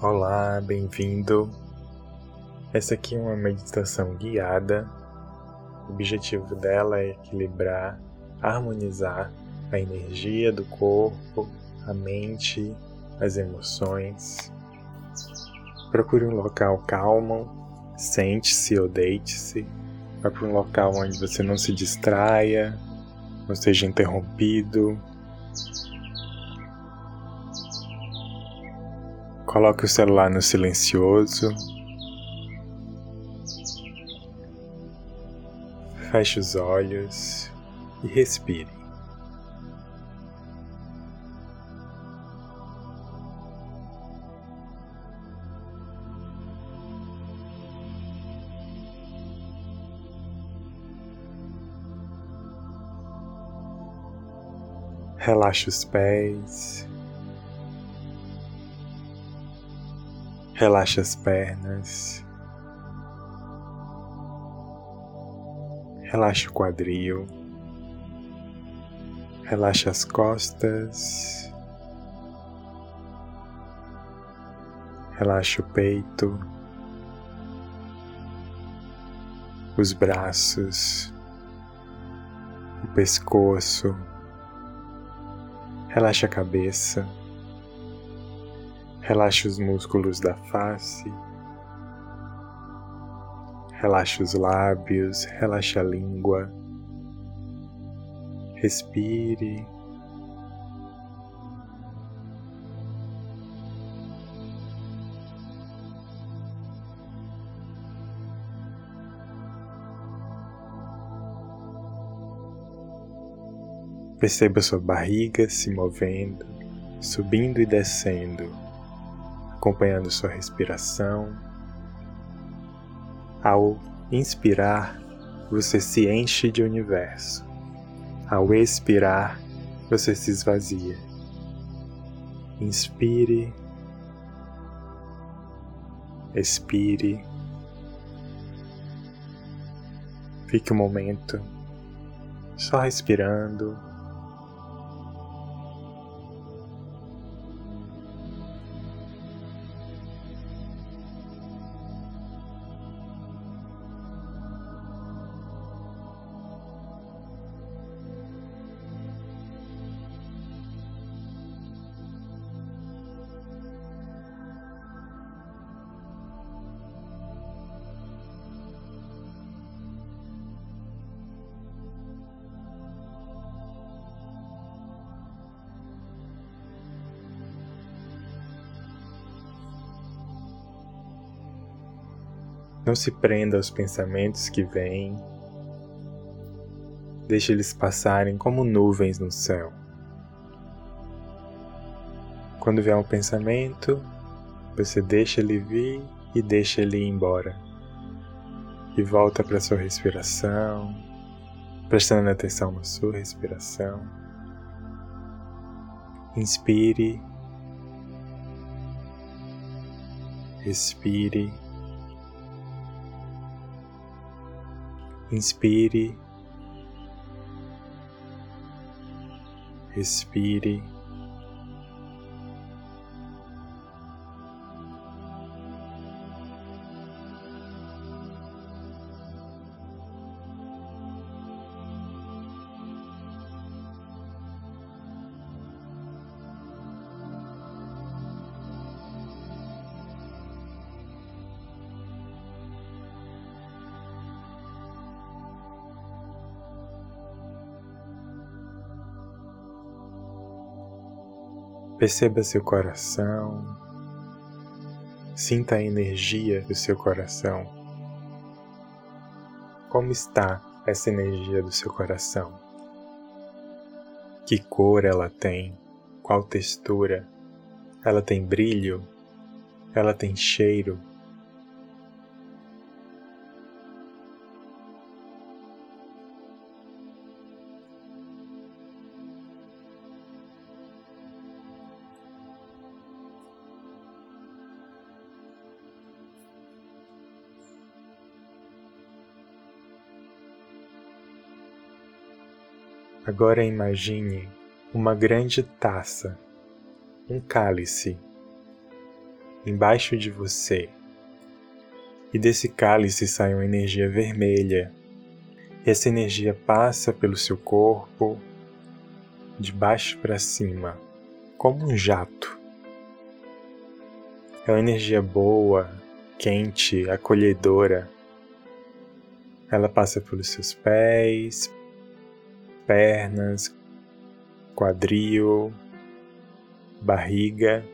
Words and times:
Olá, 0.00 0.60
bem-vindo. 0.60 1.50
Essa 2.72 2.94
aqui 2.94 3.16
é 3.16 3.18
uma 3.18 3.34
meditação 3.34 4.14
guiada. 4.14 4.88
O 5.88 5.92
objetivo 5.92 6.54
dela 6.54 7.00
é 7.00 7.10
equilibrar, 7.10 7.98
harmonizar 8.40 9.28
a 9.72 9.80
energia 9.80 10.52
do 10.52 10.64
corpo, 10.66 11.48
a 11.84 11.92
mente, 11.92 12.72
as 13.20 13.36
emoções. 13.36 14.52
Procure 15.90 16.26
um 16.26 16.36
local 16.36 16.78
calmo, 16.86 17.50
sente-se 17.96 18.78
ou 18.78 18.88
deite-se. 18.88 19.66
Vá 20.22 20.30
para 20.30 20.46
um 20.46 20.52
local 20.52 20.92
onde 20.94 21.18
você 21.18 21.42
não 21.42 21.58
se 21.58 21.72
distraia, 21.72 22.78
não 23.48 23.56
seja 23.56 23.84
interrompido, 23.84 24.96
Coloque 29.48 29.86
o 29.86 29.88
celular 29.88 30.28
no 30.28 30.42
silencioso. 30.42 31.48
Feche 36.10 36.38
os 36.38 36.54
olhos 36.54 37.50
e 38.04 38.08
respire. 38.08 38.68
Relaxe 55.16 55.70
os 55.70 55.84
pés, 55.86 56.86
Relaxe 60.58 60.98
as 60.98 61.14
pernas. 61.14 62.26
Relaxe 66.02 66.48
o 66.48 66.52
quadril. 66.52 67.28
Relaxe 69.44 69.88
as 69.88 70.04
costas. 70.04 71.48
Relaxe 75.16 75.60
o 75.60 75.62
peito. 75.62 76.36
Os 79.76 79.92
braços. 79.92 81.14
O 82.82 82.88
pescoço. 82.96 83.96
Relaxe 85.90 86.26
a 86.26 86.28
cabeça. 86.28 87.06
Relaxe 89.08 89.48
os 89.48 89.58
músculos 89.58 90.20
da 90.20 90.34
face. 90.34 91.10
Relaxe 93.72 94.22
os 94.22 94.34
lábios, 94.34 95.24
relaxe 95.24 95.78
a 95.78 95.82
língua. 95.82 96.52
Respire. 98.56 99.66
Perceba 114.20 114.60
sua 114.60 114.78
barriga 114.78 115.48
se 115.48 115.70
movendo, 115.70 116.44
subindo 117.00 117.58
e 117.58 117.64
descendo 117.64 118.67
acompanhando 119.68 120.10
sua 120.10 120.30
respiração. 120.30 121.28
Ao 123.42 123.78
inspirar, 124.10 124.98
você 125.50 125.80
se 125.80 126.08
enche 126.08 126.50
de 126.50 126.62
universo. 126.62 127.44
Ao 128.28 128.52
expirar, 128.54 129.38
você 129.90 130.14
se 130.14 130.30
esvazia. 130.30 130.96
Inspire, 132.60 133.52
expire. 136.34 137.24
Fique 140.46 140.72
um 140.72 140.76
momento 140.76 141.40
só 142.56 142.80
respirando 142.80 143.78
Não 182.88 182.96
se 182.96 183.10
prenda 183.10 183.58
aos 183.58 183.68
pensamentos 183.68 184.48
que 184.48 184.64
vêm. 184.64 185.14
Deixe 187.26 187.52
eles 187.52 187.70
passarem 187.70 188.38
como 188.38 188.64
nuvens 188.64 189.18
no 189.18 189.30
céu. 189.30 189.70
Quando 192.58 192.80
vier 192.80 192.96
um 192.96 193.02
pensamento, 193.02 194.02
você 194.74 195.02
deixa 195.02 195.42
ele 195.42 195.58
vir 195.58 196.02
e 196.34 196.40
deixa 196.40 196.80
ele 196.80 196.96
ir 196.96 197.08
embora. 197.08 197.54
E 198.96 199.02
volta 199.02 199.44
para 199.44 199.60
sua 199.60 199.76
respiração, 199.76 200.96
prestando 201.90 202.30
atenção 202.30 202.72
na 202.72 202.84
sua 202.84 203.18
respiração. 203.18 204.00
Inspire, 206.34 207.20
expire. 210.64 211.67
Inspire, 215.30 216.16
respire. 219.94 220.82
Perceba 251.98 252.44
seu 252.44 252.62
coração, 252.62 253.76
sinta 255.34 255.74
a 255.74 255.82
energia 255.82 256.62
do 256.62 256.72
seu 256.72 256.94
coração. 256.94 257.66
Como 259.88 260.12
está 260.12 260.62
essa 260.86 261.10
energia 261.10 261.60
do 261.60 261.72
seu 261.72 261.92
coração? 261.92 262.52
Que 264.46 264.60
cor 264.60 265.04
ela 265.04 265.28
tem? 265.28 265.76
Qual 266.22 266.44
textura? 266.44 267.26
Ela 268.04 268.22
tem 268.22 268.44
brilho? 268.44 269.02
Ela 269.92 270.14
tem 270.14 270.36
cheiro? 270.36 271.00
Agora 293.28 293.62
imagine 293.62 294.48
uma 294.94 295.14
grande 295.14 295.62
taça, 295.62 296.38
um 297.28 297.38
cálice. 297.38 298.16
embaixo 299.66 300.16
de 300.16 300.30
você. 300.30 300.88
E 302.32 302.38
desse 302.38 302.70
cálice 302.70 303.28
sai 303.28 303.52
uma 303.52 303.66
energia 303.66 304.08
vermelha. 304.08 304.90
Essa 305.84 306.08
energia 306.08 306.54
passa 306.54 307.12
pelo 307.12 307.36
seu 307.36 307.58
corpo, 307.58 308.40
de 309.60 309.72
baixo 309.72 310.16
para 310.20 310.38
cima, 310.38 310.98
como 311.58 311.84
um 311.84 311.94
jato. 311.94 312.58
É 314.66 314.70
uma 314.70 314.80
energia 314.80 315.20
boa, 315.20 315.90
quente, 316.38 317.10
acolhedora. 317.10 318.08
Ela 319.70 319.86
passa 319.86 320.18
pelos 320.18 320.48
seus 320.48 320.72
pés, 320.72 321.70
pernas, 322.88 323.74
quadril, 324.74 325.70
barriga, 327.02 327.84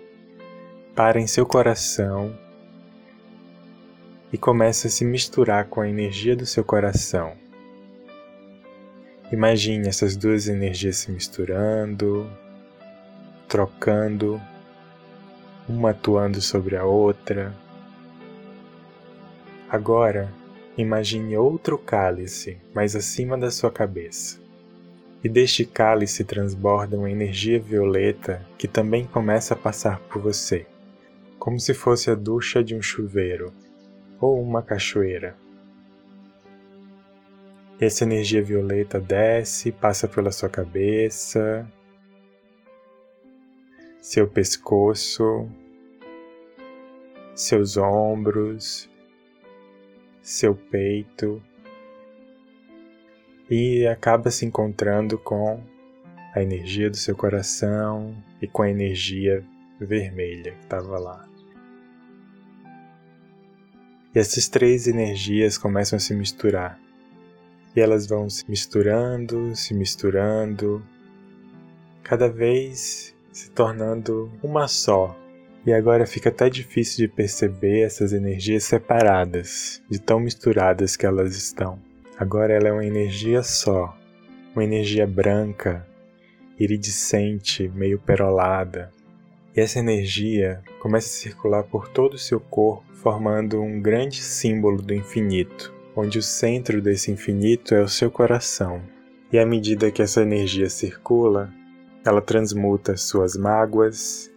para 0.95 1.21
em 1.21 1.27
seu 1.27 1.45
coração 1.45 2.33
e 4.33 4.39
começa 4.39 4.87
a 4.87 4.91
se 4.91 5.05
misturar 5.05 5.65
com 5.65 5.81
a 5.81 5.89
energia 5.89 6.37
do 6.37 6.47
seu 6.47 6.63
coração. 6.63 7.33
Imagine 9.33 9.89
essas 9.89 10.17
duas 10.17 10.47
energias 10.47 10.99
se 10.99 11.11
misturando, 11.11 12.31
trocando, 13.49 14.41
uma 15.69 15.91
atuando 15.91 16.41
sobre 16.41 16.77
a 16.77 16.85
outra. 16.85 17.53
Agora, 19.69 20.33
imagine 20.79 21.37
outro 21.37 21.77
cálice 21.77 22.61
mais 22.73 22.95
acima 22.95 23.37
da 23.37 23.51
sua 23.51 23.73
cabeça. 23.73 24.44
E 25.25 25.29
deste 25.29 25.65
cálice 25.65 26.23
transborda 26.23 26.99
uma 26.99 27.11
energia 27.11 27.59
violeta 27.59 28.47
que 28.59 28.69
também 28.69 29.07
começa 29.07 29.55
a 29.55 29.57
passar 29.57 29.99
por 30.01 30.21
você, 30.21 30.67
como 31.39 31.59
se 31.59 31.73
fosse 31.73 32.11
a 32.11 32.15
ducha 32.15 32.63
de 32.63 32.77
um 32.77 32.83
chuveiro 32.83 33.51
ou 34.21 34.39
uma 34.39 34.63
cachoeira. 34.63 35.35
Essa 37.81 38.05
energia 38.05 38.43
violeta 38.43 39.01
desce, 39.01 39.73
passa 39.73 40.07
pela 40.07 40.31
sua 40.31 40.51
cabeça, 40.51 41.67
seu 44.03 44.29
pescoço, 44.29 45.49
seus 47.35 47.79
ombros, 47.79 48.91
seu 50.21 50.55
peito 50.55 51.43
e 53.51 53.87
acaba 53.87 54.31
se 54.31 54.47
encontrando 54.47 55.19
com 55.19 55.63
a 56.35 56.43
energia 56.43 56.91
do 56.91 56.97
seu 56.97 57.15
coração 57.15 58.15
e 58.41 58.47
com 58.47 58.63
a 58.63 58.71
energia 58.71 59.45
vermelha 59.79 60.53
que 60.53 60.65
estava 60.65 60.99
lá. 60.99 61.29
E 64.15 64.19
essas 64.19 64.49
três 64.49 64.87
energias 64.87 65.59
começam 65.59 65.97
a 65.97 66.01
se 66.01 66.15
misturar. 66.15 66.79
E 67.75 67.81
elas 67.81 68.07
vão 68.07 68.31
se 68.31 68.49
misturando, 68.49 69.55
se 69.57 69.75
misturando, 69.75 70.85
cada 72.03 72.29
vez 72.29 73.15
se 73.33 73.51
tornando 73.51 74.31
uma 74.43 74.69
só. 74.69 75.19
E 75.67 75.73
agora 75.73 76.07
fica 76.07 76.29
até 76.29 76.49
difícil 76.49 77.09
de 77.09 77.13
perceber 77.13 77.81
essas 77.81 78.13
energias 78.13 78.65
separadas, 78.65 79.83
de 79.91 79.99
tão 79.99 80.21
misturadas 80.21 80.95
que 80.97 81.07
elas 81.07 81.35
estão. 81.37 81.81
Agora 82.17 82.53
ela 82.53 82.69
é 82.69 82.73
uma 82.73 82.87
energia 82.87 83.43
só, 83.43 83.97
uma 84.55 84.63
energia 84.63 85.07
branca, 85.07 85.87
iridescente, 86.59 87.69
meio 87.75 87.99
perolada. 87.99 88.93
E 89.57 89.61
essa 89.61 89.81
energia 89.81 90.63
começa 90.81 91.09
a 91.09 91.23
circular 91.23 91.65
por 91.65 91.89
todo 91.89 92.15
o 92.15 92.19
seu 92.19 92.39
corpo, 92.39 92.85
formando 92.95 93.61
um 93.61 93.81
grande 93.81 94.23
símbolo 94.23 94.81
do 94.81 94.95
infinito, 94.95 95.75
onde 95.97 96.19
o 96.19 96.23
centro 96.23 96.81
desse 96.81 97.11
infinito 97.11 97.75
é 97.75 97.83
o 97.83 97.89
seu 97.89 98.11
coração. 98.11 98.81
E 99.33 99.39
à 99.39 99.45
medida 99.45 99.91
que 99.91 100.03
essa 100.03 100.23
energia 100.23 100.71
circula, 100.71 101.53
ela 102.05 102.23
transmuta 102.23 102.97
suas 102.97 103.37
mágoas, 103.37 104.31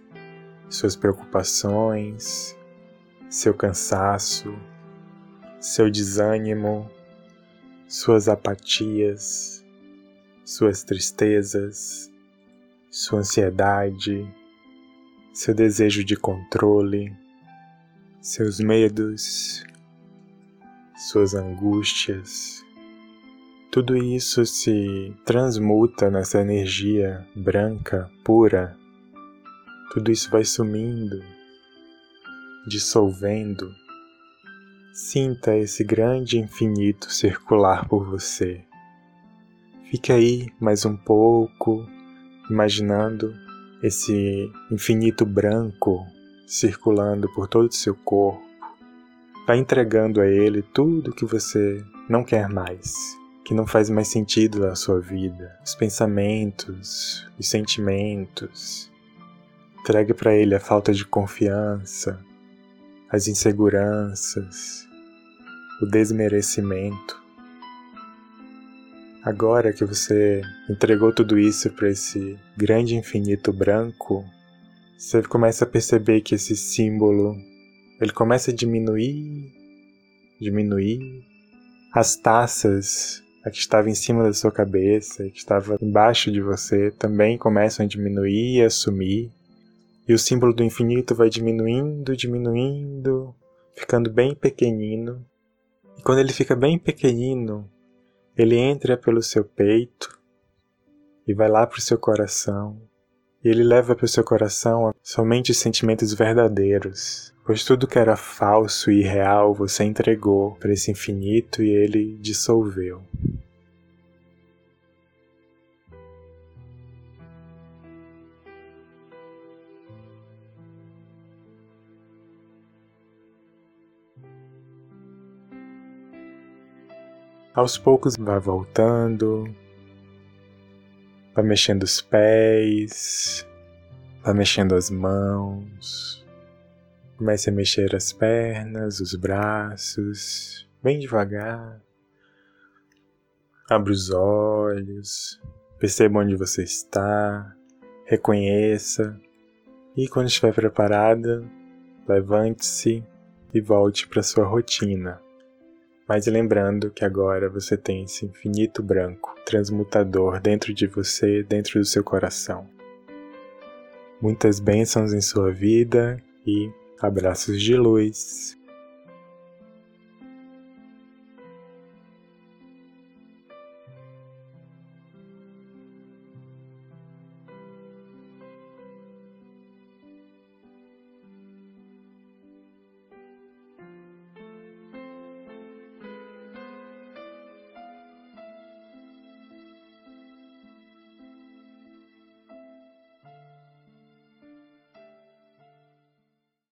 suas 0.70 0.96
preocupações, 0.96 2.58
seu 3.30 3.54
cansaço, 3.54 4.54
seu 5.60 5.90
desânimo, 5.90 6.90
suas 7.88 8.28
apatias, 8.28 9.66
suas 10.44 10.84
tristezas, 10.84 12.12
sua 12.92 13.20
ansiedade, 13.20 14.28
seu 15.34 15.54
desejo 15.54 16.04
de 16.04 16.18
controle, 16.18 17.16
seus 18.20 18.60
medos, 18.60 19.64
suas 20.98 21.34
angústias. 21.34 22.62
Tudo 23.72 23.96
isso 23.96 24.46
se 24.46 25.16
transmuta 25.24 26.10
nessa 26.12 26.42
energia 26.42 27.26
branca, 27.36 28.12
pura. 28.24 28.78
Tudo 29.94 30.12
isso 30.12 30.30
vai 30.30 30.44
sumindo, 30.44 31.24
dissolvendo 32.68 33.74
Sinta 35.00 35.56
esse 35.56 35.84
grande 35.84 36.40
infinito 36.40 37.14
circular 37.14 37.88
por 37.88 38.04
você. 38.04 38.64
Fique 39.92 40.12
aí 40.12 40.52
mais 40.60 40.86
um 40.86 40.98
pouco, 40.98 41.86
imaginando 42.50 43.32
esse 43.84 44.52
infinito 44.72 45.24
branco 45.24 46.04
circulando 46.48 47.32
por 47.32 47.48
todo 47.48 47.70
o 47.70 47.76
seu 47.76 47.94
corpo. 47.94 48.42
Vai 49.46 49.60
entregando 49.60 50.20
a 50.20 50.26
ele 50.26 50.64
tudo 50.64 51.14
que 51.14 51.26
você 51.26 51.86
não 52.10 52.24
quer 52.24 52.50
mais, 52.50 52.92
que 53.46 53.54
não 53.54 53.68
faz 53.68 53.92
mais 53.92 54.08
sentido 54.08 54.62
na 54.62 54.74
sua 54.74 55.00
vida, 55.00 55.60
os 55.64 55.76
pensamentos, 55.76 57.24
os 57.38 57.48
sentimentos. 57.48 58.92
Entregue 59.80 60.16
para 60.16 60.36
ele 60.36 60.56
a 60.56 60.60
falta 60.60 60.92
de 60.92 61.06
confiança, 61.06 62.20
as 63.12 63.28
inseguranças, 63.28 64.87
o 65.82 65.86
desmerecimento. 65.86 67.22
Agora 69.24 69.74
que 69.74 69.84
você 69.84 70.42
entregou 70.70 71.14
tudo 71.14 71.38
isso 71.38 71.70
para 71.72 71.90
esse 71.90 72.38
grande 72.56 72.96
infinito 72.96 73.52
branco, 73.52 74.24
você 74.98 75.22
começa 75.22 75.66
a 75.66 75.68
perceber 75.68 76.22
que 76.22 76.36
esse 76.36 76.56
símbolo 76.56 77.36
ele 78.00 78.12
começa 78.12 78.52
a 78.52 78.54
diminuir, 78.54 79.52
diminuir. 80.40 81.00
As 81.94 82.16
taças, 82.16 83.24
a 83.44 83.50
que 83.50 83.58
estava 83.58 83.90
em 83.90 83.96
cima 83.96 84.24
da 84.24 84.34
sua 84.34 84.52
cabeça 84.52 85.26
e 85.26 85.32
que 85.32 85.40
estava 85.40 85.78
embaixo 85.82 86.32
de 86.32 86.42
você, 86.42 86.92
também 86.92 87.38
começam 87.38 87.86
a 87.86 87.90
diminuir 87.90 88.58
e 88.58 88.62
a 88.62 88.70
sumir. 88.70 89.32
E 90.08 90.14
o 90.14 90.20
símbolo 90.20 90.54
do 90.54 90.64
infinito 90.64 91.14
vai 91.14 91.30
diminuindo, 91.30 92.16
diminuindo, 92.16 93.36
ficando 93.76 94.10
bem 94.10 94.34
pequenino. 94.34 95.26
E 95.98 96.02
quando 96.02 96.20
ele 96.20 96.32
fica 96.32 96.56
bem 96.56 96.78
pequenino, 96.78 97.70
ele 98.38 98.56
entra 98.56 98.96
pelo 98.96 99.22
seu 99.22 99.44
peito 99.44 100.18
e 101.28 101.34
vai 101.34 101.50
lá 101.50 101.66
para 101.66 101.78
o 101.78 101.82
seu 101.82 101.98
coração. 101.98 102.80
E 103.44 103.50
ele 103.50 103.64
leva 103.64 103.96
para 103.96 104.06
o 104.06 104.10
seu 104.10 104.24
coração 104.24 104.94
somente 105.02 105.52
os 105.52 105.58
sentimentos 105.58 106.14
verdadeiros, 106.14 107.34
pois 107.46 107.64
tudo 107.64 107.88
que 107.88 108.00
era 108.00 108.16
falso 108.16 108.92
e 108.92 109.00
irreal 109.00 109.54
você 109.54 109.84
entregou 109.84 110.56
para 110.56 110.72
esse 110.72 110.92
infinito 110.92 111.64
e 111.64 111.70
ele 111.70 112.18
dissolveu. 112.18 113.04
Aos 127.58 127.76
poucos 127.76 128.16
vai 128.16 128.40
voltando, 128.40 129.52
vai 131.34 131.44
mexendo 131.44 131.82
os 131.82 132.00
pés, 132.00 133.48
vai 134.22 134.36
mexendo 134.36 134.76
as 134.76 134.92
mãos, 134.92 136.24
comece 137.18 137.50
a 137.50 137.52
mexer 137.52 137.96
as 137.96 138.14
pernas, 138.14 139.00
os 139.00 139.16
braços, 139.16 140.70
bem 140.84 141.00
devagar. 141.00 141.82
Abra 143.68 143.92
os 143.92 144.12
olhos, 144.12 145.42
perceba 145.80 146.20
onde 146.20 146.36
você 146.36 146.62
está, 146.62 147.56
reconheça 148.06 149.20
e 149.96 150.08
quando 150.08 150.28
estiver 150.28 150.54
preparada, 150.54 151.44
levante-se 152.08 153.04
e 153.52 153.60
volte 153.60 154.08
para 154.08 154.22
sua 154.22 154.46
rotina. 154.46 155.26
Mas 156.08 156.26
lembrando 156.26 156.90
que 156.90 157.04
agora 157.04 157.50
você 157.50 157.76
tem 157.76 158.04
esse 158.04 158.26
infinito 158.26 158.82
branco, 158.82 159.36
transmutador 159.46 160.40
dentro 160.40 160.74
de 160.74 160.88
você, 160.88 161.44
dentro 161.44 161.80
do 161.80 161.86
seu 161.86 162.04
coração. 162.04 162.70
Muitas 164.22 164.60
bênçãos 164.60 165.14
em 165.14 165.22
sua 165.22 165.52
vida 165.52 166.22
e 166.46 166.72
Abraços 167.00 167.62
de 167.62 167.76
luz. 167.76 168.57